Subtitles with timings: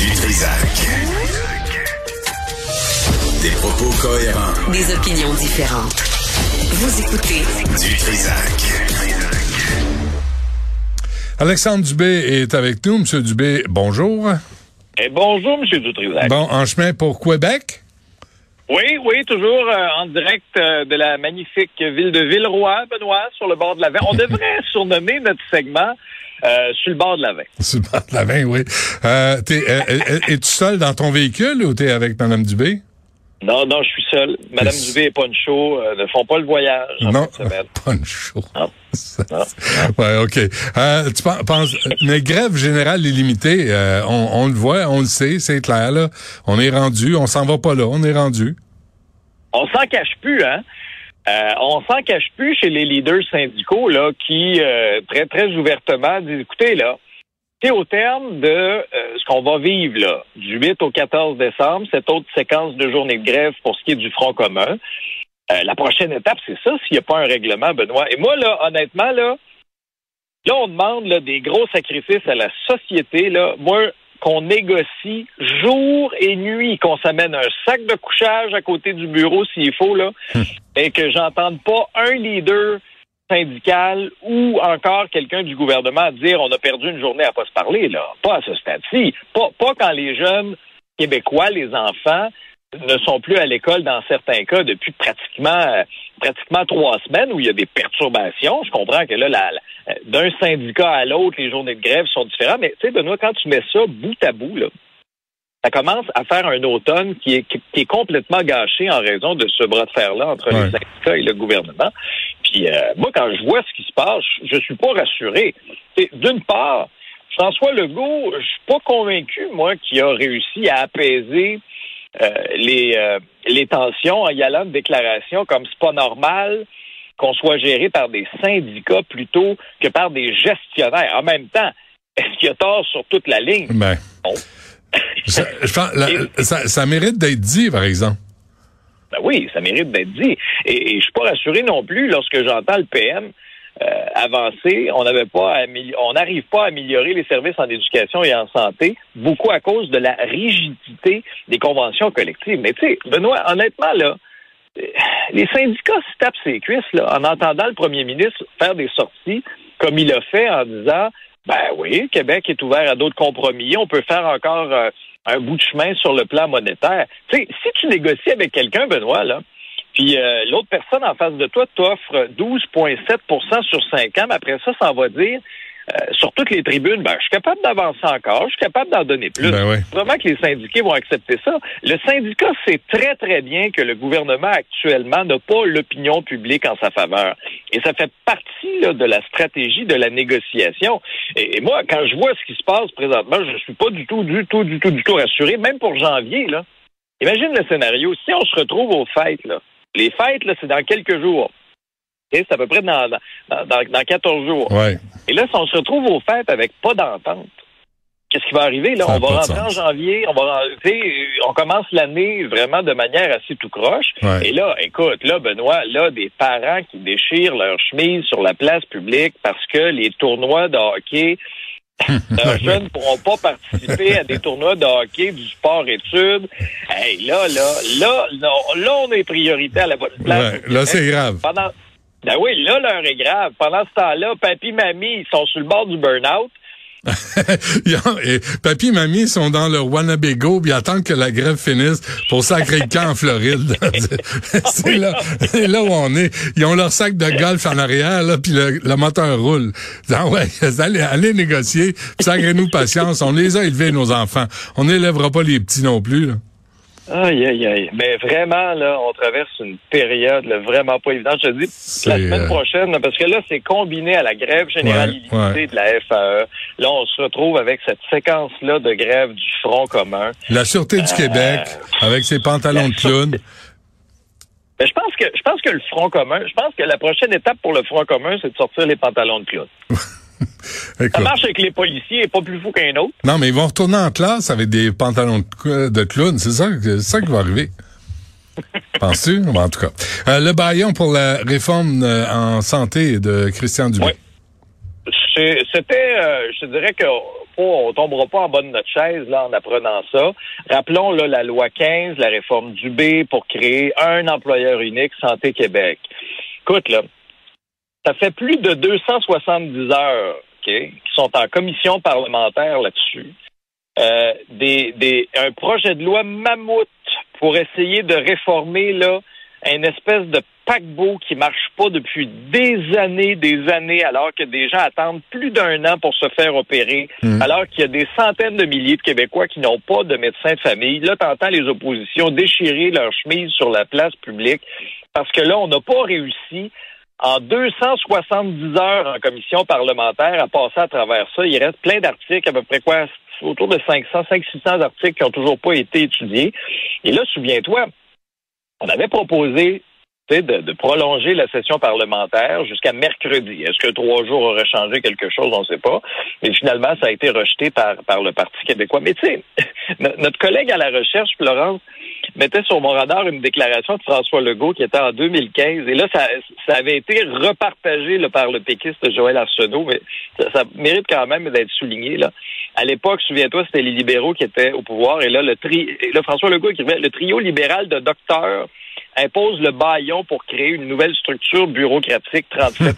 [0.00, 0.76] Du Trisac.
[3.42, 4.72] Des propos cohérents.
[4.72, 5.92] Des opinions différentes.
[6.72, 7.40] Vous écoutez
[7.78, 8.60] Du Trisac.
[11.38, 13.00] Alexandre Dubé est avec nous.
[13.00, 14.30] Monsieur Dubé, bonjour.
[14.98, 15.78] Et bonjour, M.
[15.80, 16.30] Dutrisac.
[16.30, 17.82] Bon, en chemin pour Québec?
[18.70, 23.48] Oui, oui, toujours euh, en direct euh, de la magnifique ville de Villeroy, Benoît, sur
[23.48, 24.00] le bord de la Veine.
[24.08, 25.92] On devrait surnommer notre segment
[26.44, 27.46] euh, sur le bord de la Veine.
[27.60, 28.64] Sur le bord de la Veine, oui.
[29.04, 32.82] Euh, t'es, euh, euh, es-tu seul dans ton véhicule ou t'es avec Mme Dubé?
[33.42, 34.36] Non, non, je suis seul.
[34.52, 34.74] Madame.
[34.86, 36.90] Dubé et Poncho euh, ne font pas le voyage.
[37.00, 37.66] en non, fin de semaine.
[37.84, 38.44] pas une show.
[38.54, 38.70] Non.
[39.30, 39.44] Non.
[39.96, 40.38] Ouais, OK.
[40.76, 45.06] Euh, tu pen- penses, mais grève générale illimitée, euh, on, on le voit, on le
[45.06, 46.10] sait, c'est clair, là.
[46.46, 48.56] On est rendu, on s'en va pas là, on est rendu.
[49.54, 50.62] On s'en cache plus, hein?
[51.28, 56.20] Euh, on s'en cache plus chez les leaders syndicaux là, qui euh, très très ouvertement
[56.20, 56.96] disent écoutez là,
[57.62, 58.84] c'est au terme de euh,
[59.18, 63.18] ce qu'on va vivre là, du 8 au 14 décembre, cette autre séquence de journée
[63.18, 64.78] de grève pour ce qui est du Front commun.
[65.50, 68.10] Euh, la prochaine étape, c'est ça, s'il n'y a pas un règlement, Benoît.
[68.10, 69.36] Et moi, là, honnêtement, là,
[70.46, 73.30] là, on demande là, des gros sacrifices à la société.
[73.30, 73.56] Là.
[73.58, 73.90] Moi,
[74.20, 79.44] qu'on négocie jour et nuit, qu'on s'amène un sac de couchage à côté du bureau
[79.46, 80.10] s'il faut, là,
[80.76, 82.78] et que j'entende pas un leader
[83.30, 87.52] syndical ou encore quelqu'un du gouvernement dire on a perdu une journée à pas se
[87.52, 88.06] parler, là.
[88.22, 89.14] Pas à ce stade-ci.
[89.32, 90.56] Pas, pas quand les jeunes
[90.98, 92.28] québécois, les enfants,
[92.78, 95.82] ne sont plus à l'école dans certains cas depuis pratiquement euh,
[96.20, 98.62] pratiquement trois semaines où il y a des perturbations.
[98.64, 102.24] Je comprends que là, la- la- d'un syndicat à l'autre, les journées de grève sont
[102.26, 102.60] différentes.
[102.60, 104.66] Mais tu sais, Benoît, quand tu mets ça bout à bout, là,
[105.64, 109.34] ça commence à faire un automne qui est, qui, qui est complètement gâché en raison
[109.34, 110.66] de ce bras de fer-là entre Ouais.
[110.66, 111.90] les syndicats et le gouvernement.
[112.44, 115.54] Puis euh, moi, quand je vois ce qui se passe, je, je suis pas rassuré.
[116.12, 116.88] D'une part,
[117.38, 121.60] François Legault, je suis pas convaincu, moi, qu'il a réussi à apaiser euh,
[122.56, 126.66] les, euh, les tensions en y allant de déclarations comme c'est pas normal
[127.16, 131.12] qu'on soit géré par des syndicats plutôt que par des gestionnaires.
[131.14, 131.70] En même temps,
[132.16, 133.68] est-ce qu'il y a tort sur toute la ligne?
[133.70, 134.34] Ben, Non.
[135.26, 138.16] ça, je pense- la- ça, ça mérite d'être dit, par exemple.
[139.12, 140.36] Ben oui, ça mérite d'être dit.
[140.64, 143.32] Et, et je suis pas rassuré non plus lorsque j'entends le PM
[143.82, 144.90] euh.
[144.94, 145.64] On n'avait pas,
[145.98, 149.90] on n'arrive pas à améliorer les services en éducation et en santé, beaucoup à cause
[149.90, 152.60] de la rigidité des conventions collectives.
[152.60, 154.16] Mais tu sais, Benoît, honnêtement là,
[154.78, 154.82] euh,
[155.32, 159.42] les syndicats se tapent ses cuisses là, en entendant le premier ministre faire des sorties
[159.78, 161.08] comme il a fait en disant
[161.46, 163.76] ben oui, Québec est ouvert à d'autres compromis.
[163.76, 164.90] On peut faire encore euh,
[165.26, 167.06] un bout de chemin sur le plan monétaire.
[167.28, 169.40] Tu sais, si tu négocies avec quelqu'un, Benoît, là,
[169.94, 174.58] puis euh, l'autre personne en face de toi t'offre 12,7% sur 5 ans, mais après
[174.64, 175.40] ça, ça va dire
[175.90, 179.04] euh, sur toutes les tribunes, ben, je suis capable d'avancer encore, je suis capable d'en
[179.04, 179.50] donner plus.
[179.50, 179.76] Ben oui.
[179.92, 181.58] Vraiment que les syndiqués vont accepter ça.
[181.82, 186.76] Le syndicat sait très, très bien que le gouvernement actuellement n'a pas l'opinion publique en
[186.76, 187.34] sa faveur.
[187.72, 191.00] Et ça fait partie là, de la stratégie de la négociation.
[191.34, 194.06] Et, et moi, quand je vois ce qui se passe présentement, je suis pas du
[194.06, 196.46] tout, du tout, du tout, du tout rassuré, même pour janvier.
[196.46, 196.64] Là.
[197.20, 198.14] Imagine le scénario.
[198.24, 199.60] Si on se retrouve aux fêtes, là,
[199.94, 201.50] les fêtes, là, c'est dans quelques jours.
[202.32, 204.70] C'est à peu près dans, dans, dans, dans 14 jours.
[204.70, 204.98] Ouais.
[205.26, 207.48] Et là, si on se retrouve aux fêtes avec pas d'entente,
[208.28, 208.94] qu'est-ce qui va arriver?
[208.94, 210.62] Là, Ça on va rentrer en janvier, on va
[211.48, 214.14] on commence l'année vraiment de manière assez tout croche.
[214.22, 214.48] Ouais.
[214.48, 218.84] Et là, écoute, là, Benoît, là, des parents qui déchirent leur chemise sur la place
[218.84, 221.36] publique parce que les tournois de hockey
[222.30, 226.48] leurs jeunes ne pourront pas participer à des tournois de hockey du sport études.
[226.88, 230.54] Hey, là, là, là, non, là, on est priorité à la bonne place.
[230.54, 231.38] Ouais, là, c'est grave.
[231.42, 231.70] Pendant...
[232.22, 233.52] Ben oui, là, l'heure est grave.
[233.58, 236.50] Pendant ce temps-là, papy, mamie, ils sont sur le bord du burn-out.
[238.24, 242.44] Et papy et mamie sont dans leur Wannabago puis attendent que la grève finisse pour
[242.44, 243.76] sacrer le camp en Floride.
[244.72, 245.18] c'est là,
[245.54, 246.30] là où on est.
[246.56, 249.72] Ils ont leur sac de golf en arrière là puis le, le moteur roule.
[250.10, 253.22] Ah ouais, allez, allez négocier, sacrez-nous patience.
[253.22, 254.46] On les a élevés nos enfants.
[254.76, 256.26] On n'élèvera pas les petits non plus.
[256.26, 256.34] Là.
[257.10, 257.90] Aïe, aïe, aïe.
[257.92, 261.38] Mais vraiment, là, on traverse une période là, vraiment pas évidente.
[261.42, 261.66] Je te dis,
[262.06, 265.60] la semaine euh, prochaine, parce que là, c'est combiné à la grève générale Ouais, illimitée
[265.60, 265.66] ouais.
[265.66, 266.46] de la FAE.
[266.78, 270.30] Là, on se retrouve avec cette séquence-là de grève du Front commun.
[270.48, 271.60] La Sûreté du Québec,
[272.00, 273.36] avec ses pantalons de clown.
[274.78, 277.34] Mais je pense que je pense que le Front commun, je pense que la prochaine
[277.34, 279.66] étape pour le Front commun, c'est de sortir les pantalons de clown.
[280.98, 283.14] Ça marche avec les policiers et pas plus fou qu'un autre.
[283.24, 286.38] Non, mais ils vont retourner en classe avec des pantalons de, clown.
[286.38, 286.68] C'est ça,
[287.00, 287.70] ça qui va arriver.
[289.00, 289.40] Penses-tu?
[289.40, 289.90] Bon, en tout cas.
[290.28, 294.06] Euh, le baillon pour la réforme euh, en santé de Christian Dubé.
[294.06, 295.64] Oui.
[295.72, 299.46] c'était, euh, je dirais que oh, on tombera pas en bas de notre chaise là
[299.46, 300.32] en apprenant ça.
[300.68, 305.52] Rappelons là la loi 15, la réforme du B pour créer un employeur unique Santé
[305.52, 305.98] Québec.
[306.62, 307.02] Écoute là,
[308.10, 313.32] ça fait plus de 270 heures, ok, qui sont en commission parlementaire là-dessus.
[313.98, 316.88] Euh, des, des, un projet de loi mammouth
[317.38, 319.20] pour essayer de réformer là
[319.70, 324.68] une espèce de paquebot qui marche pas depuis des années, des années, alors que des
[324.68, 327.42] gens attendent plus d'un an pour se faire opérer, Mm.
[327.42, 330.54] alors qu'il y a des centaines de milliers de Québécois qui n'ont pas de médecin
[330.54, 331.00] de famille.
[331.00, 334.62] Là, t'entends les oppositions déchirer leur chemise sur la place publique
[335.12, 336.70] parce que là, on n'a pas réussi
[337.22, 341.46] en 270 heures en commission parlementaire à passer à travers ça.
[341.46, 343.06] Il reste plein d'articles, à peu près quoi,
[343.42, 346.52] autour de 500, 500-600 articles qui n'ont toujours pas été étudiés.
[347.04, 347.86] Et là, souviens-toi,
[348.80, 349.82] on avait proposé
[350.38, 353.64] de, de prolonger la session parlementaire jusqu'à mercredi.
[353.64, 355.50] Est-ce que trois jours auraient changé quelque chose?
[355.52, 356.00] On ne sait pas.
[356.42, 359.00] Mais finalement, ça a été rejeté par, le Parti québécois.
[359.00, 359.42] Mais tu sais,
[359.98, 361.80] no- notre collègue à la recherche, Florence,
[362.40, 365.86] mettait sur mon radar une déclaration de François Legault qui était en 2015.
[365.86, 366.26] Et là, ça,
[366.66, 370.00] ça avait été repartagé là, par le péquiste Joël Arsenault, mais
[370.38, 372.16] ça, ça mérite quand même d'être souligné.
[372.16, 372.30] Là.
[372.76, 375.22] À l'époque, souviens-toi, c'était les libéraux qui étaient au pouvoir.
[375.22, 375.96] Et là, le tri...
[376.14, 378.68] là, François Legault écrivait le trio libéral de docteurs
[379.16, 382.96] impose le baillon pour créer une nouvelle structure bureaucratique 37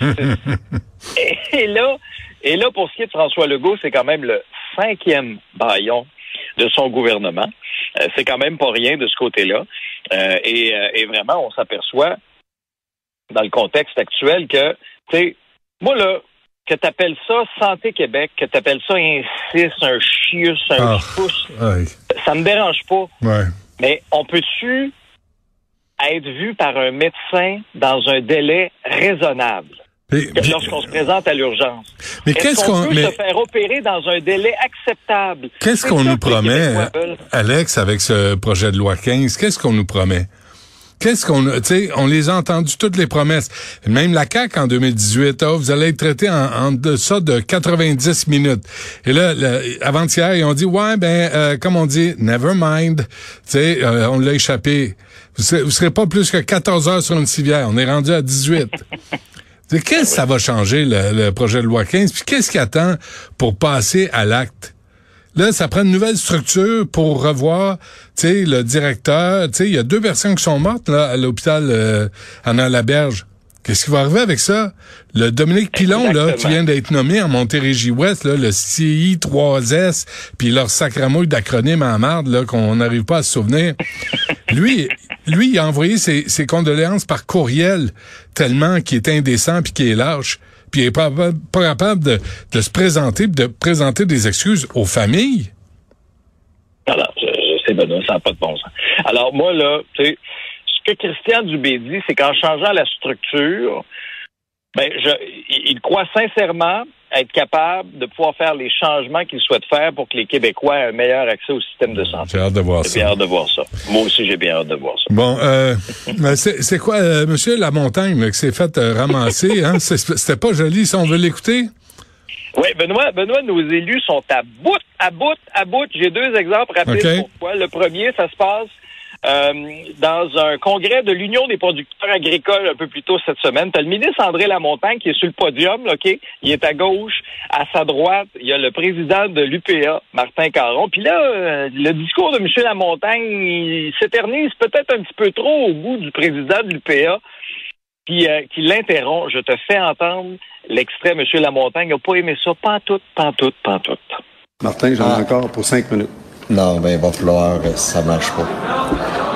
[1.17, 1.97] et, et là,
[2.43, 4.43] et là, pour ce qui est de François Legault, c'est quand même le
[4.77, 6.07] cinquième baillon
[6.59, 7.49] de son gouvernement.
[8.01, 9.65] Euh, c'est quand même pas rien de ce côté-là.
[10.13, 12.17] Euh, et, euh, et vraiment, on s'aperçoit
[13.33, 14.73] dans le contexte actuel que,
[15.11, 15.37] tu sais,
[15.81, 16.21] moi là,
[16.67, 19.23] que t'appelles ça Santé Québec, que t'appelles ça un
[19.53, 20.99] 6, un chius, un Ah.
[21.17, 21.49] pouce,
[22.25, 23.07] ça me dérange pas.
[23.23, 23.45] Ouais.
[23.81, 24.93] Mais on peut-tu
[26.11, 29.77] être vu par un médecin dans un délai raisonnable?
[30.13, 31.87] Puis- lorsqu'on se présente à l'urgence?
[32.27, 35.49] mais Est-ce qu'est-ce qu'on qu'on peut mais se faire opérer dans un délai acceptable?
[35.61, 36.75] qu'est-ce qu'on nous promet.
[37.33, 40.27] Alex, avec ce projet de loi 15 Qu'est-ce qu'on nous promet?
[40.99, 43.49] Qu'est-ce qu'on, tu sais, on les a entendues toutes les promesses.
[43.89, 48.29] Même la CAC en 2018, ah, vous allez être traité en, en deçà de 90
[48.29, 48.63] minutes.
[49.05, 49.35] Et là,
[49.81, 52.99] avant-hier, ils ont dit, ouais, ben, euh, comme on dit, never mind.
[53.01, 53.07] Tu
[53.47, 54.95] sais, euh, on l'a échappé.
[55.37, 57.67] Vous serez, vous serez pas plus que 14 heures sur une civière.
[57.69, 58.69] On est rendu à 18.
[59.81, 62.13] Qu'est-ce que ça va changer, le, le projet de loi 15?
[62.13, 62.97] Puis qu'est-ce qui attend
[63.39, 64.75] pour passer à l'acte?
[65.35, 67.79] Là, ça prend une nouvelle structure pour revoir,
[68.15, 69.49] tu sais, le directeur.
[69.49, 72.09] Tu sais, il y a deux personnes qui sont mortes là à l'hôpital euh,
[72.45, 73.27] Anna Laberge.
[73.65, 74.73] Qu'est-ce qui va arriver avec ça?
[75.15, 80.69] Le Dominique Pilon, là, qui vient d'être nommé en Montérégie-Ouest, là, le CI3S, puis leur
[80.69, 83.75] sacramouille d'acronyme en marde, là, qu'on n'arrive pas à se souvenir.
[84.51, 84.89] lui,
[85.27, 87.91] lui, il a envoyé ses, ses condoléances par courriel,
[88.35, 90.41] tellement qu'il est indécent puis qu'il est lâche.
[90.73, 92.19] Puis il est pas, pas capable de,
[92.53, 95.53] de se présenter, de présenter des excuses aux familles.
[96.87, 98.71] Alors, je, je sais, Benoît, ça n'a pas de bon sens.
[99.05, 100.19] Alors, moi, là, tu sais,
[100.87, 103.85] ce que Christian Dubé dit, c'est qu'en changeant la structure,
[104.77, 105.11] ben, je,
[105.67, 106.85] il, croit sincèrement
[107.15, 110.89] être capable de pouvoir faire les changements qu'il souhaite faire pour que les Québécois aient
[110.89, 112.31] un meilleur accès au système de santé.
[112.33, 113.13] J'ai hâte de voir J'ai bien ça.
[113.13, 113.63] hâte de voir ça.
[113.91, 115.05] Moi aussi, j'ai bien hâte de voir ça.
[115.11, 115.75] Bon, euh,
[116.37, 119.63] c'est quoi, euh, Monsieur La Montagne, là, qui s'est fait euh, ramasser?
[119.63, 119.79] Hein?
[119.79, 121.65] C'était pas joli, si on veut l'écouter?
[122.57, 125.87] Oui, Benoît, Benoît, nos élus sont à bout, à bout, à bout.
[125.95, 127.17] J'ai deux exemples rapides OK.
[127.17, 127.55] pour toi.
[127.57, 128.69] Le premier, ça se passe
[129.25, 129.53] euh,
[130.01, 133.71] dans un congrès de l'Union des producteurs agricoles un peu plus tôt cette semaine.
[133.71, 136.19] Tu as le ministre André Lamontagne qui est sur le podium, là, OK?
[136.43, 137.21] Il est à gauche.
[137.51, 140.89] À sa droite, il y a le président de l'UPA, Martin Caron.
[140.89, 142.49] Puis là, euh, le discours de M.
[142.65, 147.19] Lamontagne, il s'éternise peut-être un petit peu trop au goût du président de l'UPA
[148.07, 149.31] qui, euh, qui l'interrompt.
[149.33, 150.37] Je te fais entendre
[150.69, 151.13] l'extrait.
[151.13, 151.23] M.
[151.35, 152.53] Lamontagne n'a pas aimé ça.
[152.61, 153.99] Pantoute, pantoute, pantoute.
[154.63, 155.21] Martin, j'en ai Ah.
[155.23, 156.11] encore pour cinq minutes.
[156.51, 158.47] Non, ben, il va falloir, euh, ça marche pas.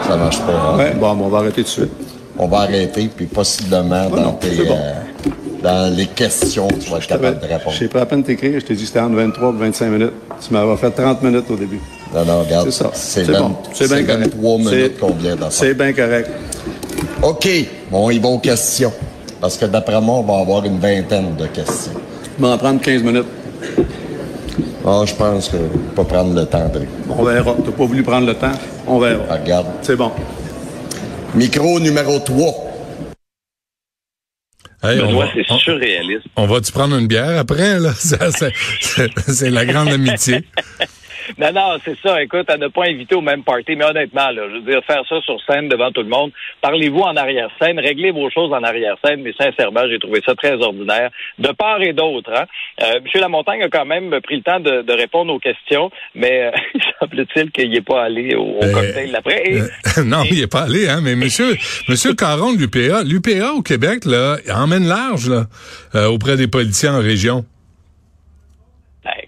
[0.06, 0.52] Ça marche pas.
[0.74, 0.78] hein.
[0.78, 1.90] Ouais, bon, on va arrêter tout de suite.
[2.38, 4.76] On va arrêter, puis possiblement dans, non, tes, bon.
[4.78, 4.92] euh,
[5.62, 7.74] dans les questions, tu vas être capable de répondre.
[7.78, 10.12] J'ai pas à peine t'écrire, je t'ai dit que c'était entre 23 et 25 minutes.
[10.46, 11.80] Tu m'avais fait 30 minutes au début.
[12.14, 12.90] Non, non, regarde, C'est ça.
[12.92, 13.56] c'est C'est 20 bon.
[13.72, 14.34] C'est bien correct.
[14.34, 16.30] 23 minutes C'est- qu'on vient d'en C'est bien correct.
[17.22, 17.48] OK,
[17.90, 18.92] bon, ils vont aux questions.
[19.40, 21.92] Parce que d'après moi, on va avoir une vingtaine de questions.
[22.36, 23.26] Tu vas en prendre 15 minutes.
[24.86, 25.56] Ah, je pense que
[25.94, 26.82] pas prendre le temps de...
[27.10, 27.54] On verra.
[27.64, 28.52] T'as pas voulu prendre le temps?
[28.86, 29.24] On verra.
[29.28, 29.66] Ah, Regarde.
[29.82, 30.12] C'est bon.
[31.34, 32.46] Micro numéro 3.
[34.82, 36.26] Hey, on Benoît, va- c'est surréaliste.
[36.36, 37.92] On va-tu prendre une bière après, là?
[37.96, 40.44] C'est la grande amitié.
[41.38, 42.22] Non, non, c'est ça.
[42.22, 43.76] Écoute, à ne pas inviter au même party.
[43.76, 46.30] Mais honnêtement, là, je veux dire, faire ça sur scène devant tout le monde,
[46.62, 51.10] parlez-vous en arrière-scène, réglez vos choses en arrière-scène, mais sincèrement, j'ai trouvé ça très ordinaire,
[51.38, 52.30] de part et d'autre.
[52.34, 52.44] Hein.
[52.82, 53.20] Euh, M.
[53.20, 56.80] Lamontagne a quand même pris le temps de, de répondre aux questions, mais euh, il
[57.00, 59.42] semble-t-il qu'il n'est pas allé au, au Euh, cocktail d'après.
[59.46, 59.68] Et- Euh,
[60.04, 61.54] non, il est pas allé, hein, mais monsieur,
[61.88, 65.44] monsieur Caron de l'UPA, l'UPA au Québec, là, emmène large, là,
[65.94, 67.44] euh, auprès des politiciens en région.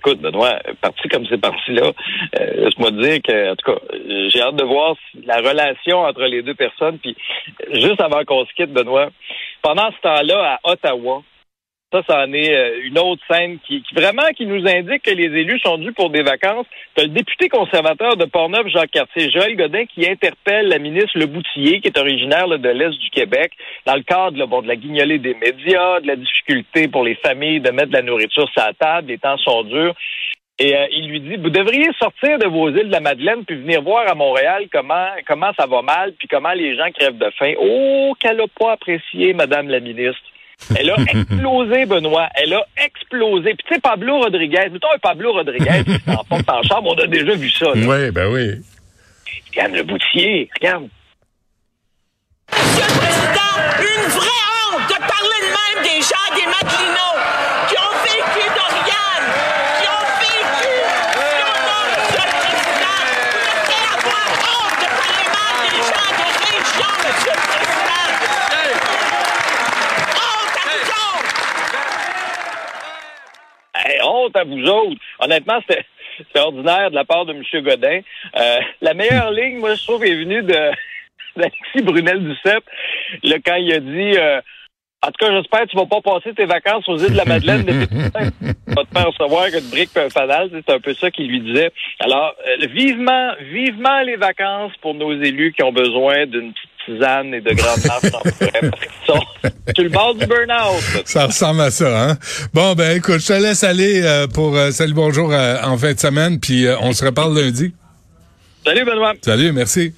[0.08, 1.92] Écoute, Benoît, parti comme c'est parti là,
[2.40, 3.78] euh, laisse-moi dire que, en tout cas,
[4.30, 4.96] j'ai hâte de voir
[5.26, 6.98] la relation entre les deux personnes.
[6.98, 7.14] Puis,
[7.74, 9.10] juste avant qu'on se quitte, Benoît,
[9.60, 11.22] pendant ce temps-là, à Ottawa,
[11.92, 15.24] ça, ça en est euh, une autre scène qui, vraiment qui nous indique que les
[15.24, 16.66] élus sont dus pour des vacances.
[16.94, 21.26] T'as le député conservateur de Portneuf, Jacques Cartier, Joël Godin, qui interpelle la ministre Le
[21.26, 23.52] Boutillier, qui est originaire de l'Est du Québec,
[23.86, 27.70] dans le cadre de la guignolée des médias, de la difficulté pour les familles de
[27.70, 29.94] mettre de la nourriture sur la table, les temps sont durs.
[30.60, 33.56] Et euh, il lui dit, vous devriez sortir de vos îles de la Madeleine puis
[33.56, 37.30] venir voir à Montréal comment comment ça va mal puis comment les gens crèvent de
[37.38, 37.52] faim.
[37.60, 40.20] Oh, qu'elle a pas apprécié, Madame la ministre.
[40.76, 42.28] Elle a explosé, Benoît.
[42.34, 43.54] Elle a explosé.
[43.54, 47.02] Puis tu sais, Pablo Rodriguez, mettons un Pablo Rodriguez qui s'en porte en chambre, on
[47.02, 47.66] a déjà vu ça.
[47.66, 47.72] là.
[47.74, 48.60] Oui, ben oui.
[49.50, 50.88] Regarde le boutier, regarde.
[52.52, 57.18] Monsieur le Président, une vraie honte de parler de même des gens des Madelinots
[57.68, 59.28] qui ont vécu d'Oriane,
[59.80, 60.72] qui ont vécu
[61.12, 63.00] Fiona, Monsieur le Président.
[63.28, 68.06] Vous devriez avoir honte de parler mal des gens de région, Monsieur le Président.
[70.16, 71.36] Honte à vous autres!
[73.74, 75.00] Hey, honte à vous autres.
[75.20, 75.84] Honnêtement, c'était
[76.38, 77.42] ordinaire de la part de M.
[77.62, 78.00] Godin.
[78.36, 80.70] Euh, la meilleure ligne, moi, je trouve, est venue de
[81.36, 82.64] d'Alexis Brunel Duceppe,
[83.22, 84.40] là, quand il a dit euh,
[85.02, 87.24] En tout cas, j'espère que tu vas pas passer tes vacances aux îles de la
[87.24, 90.50] Madeleine depuis tu vas te faire recevoir qu'une brique et un fanal.
[90.52, 91.70] C'est un peu ça qu'il lui disait.
[92.00, 97.34] Alors, euh, vivement, vivement les vacances pour nos élus qui ont besoin d'une petite tisane
[97.34, 99.24] et de grandes masses en forêt parce qu'ils sont
[99.74, 100.82] sur le bord du burn-out.
[101.04, 102.18] Ça ressemble à ça, hein?
[102.54, 105.92] Bon, ben écoute, je te laisse aller euh, pour euh, Salut Bonjour euh, en fin
[105.92, 107.74] de semaine, puis on se reparle lundi.
[108.64, 109.14] Salut, Benoît.
[109.22, 109.92] Salut, merci.